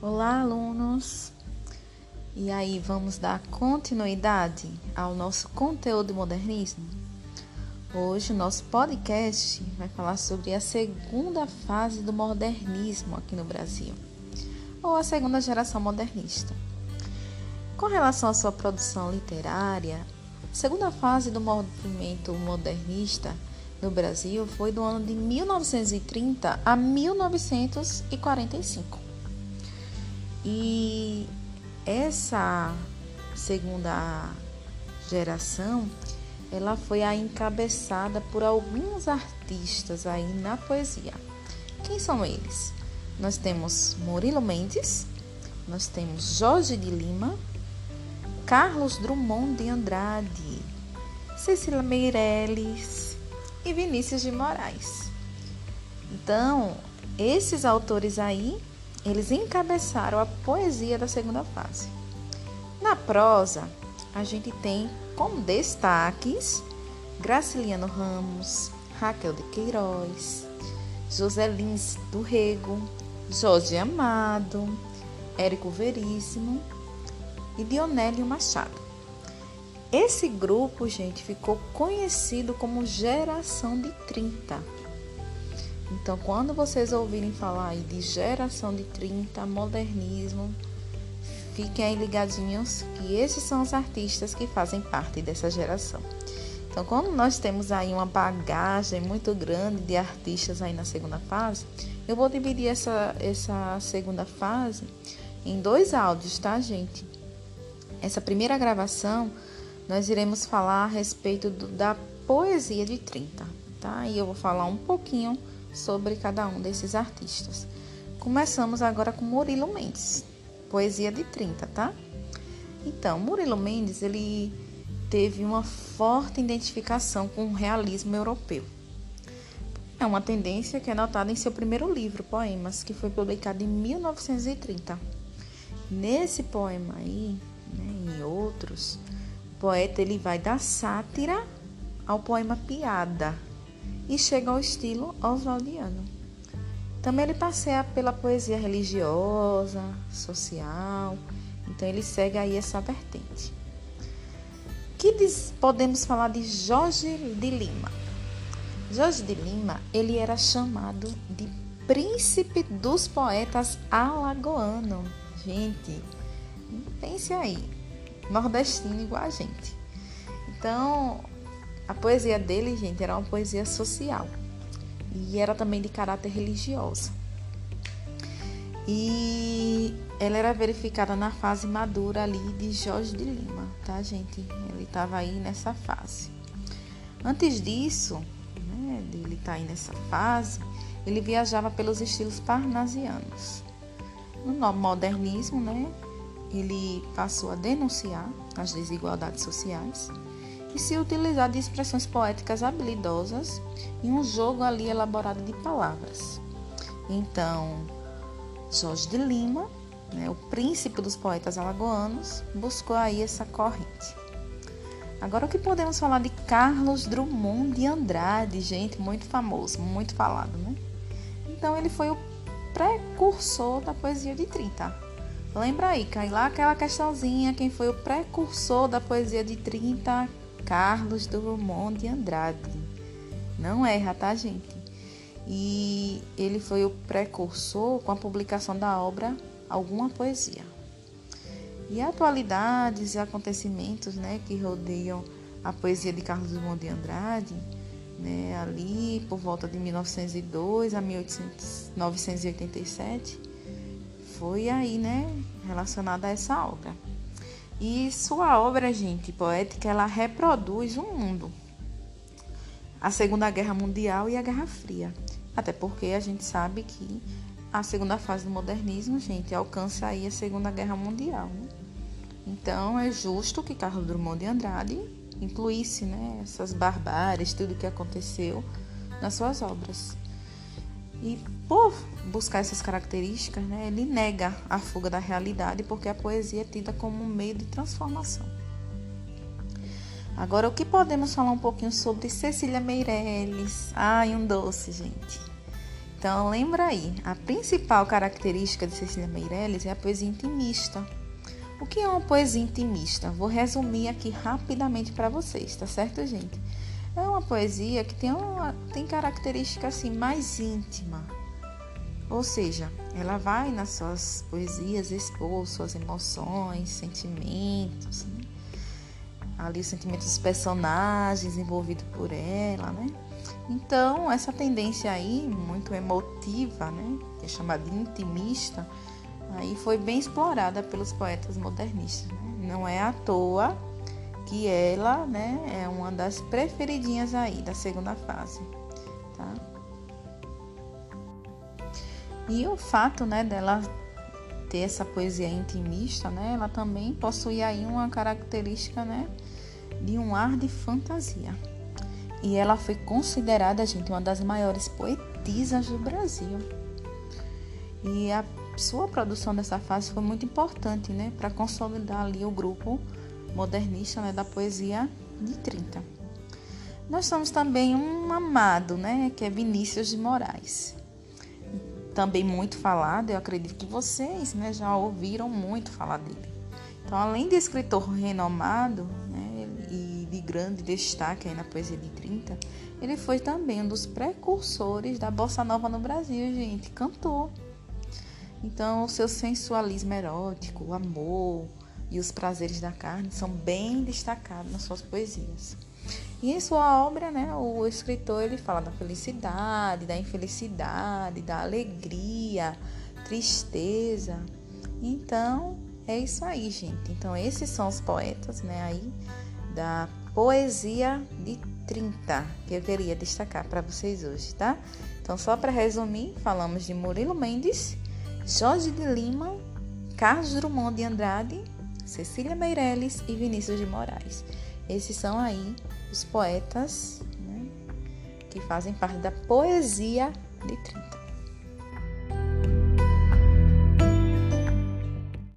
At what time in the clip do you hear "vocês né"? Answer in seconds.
373.86-374.72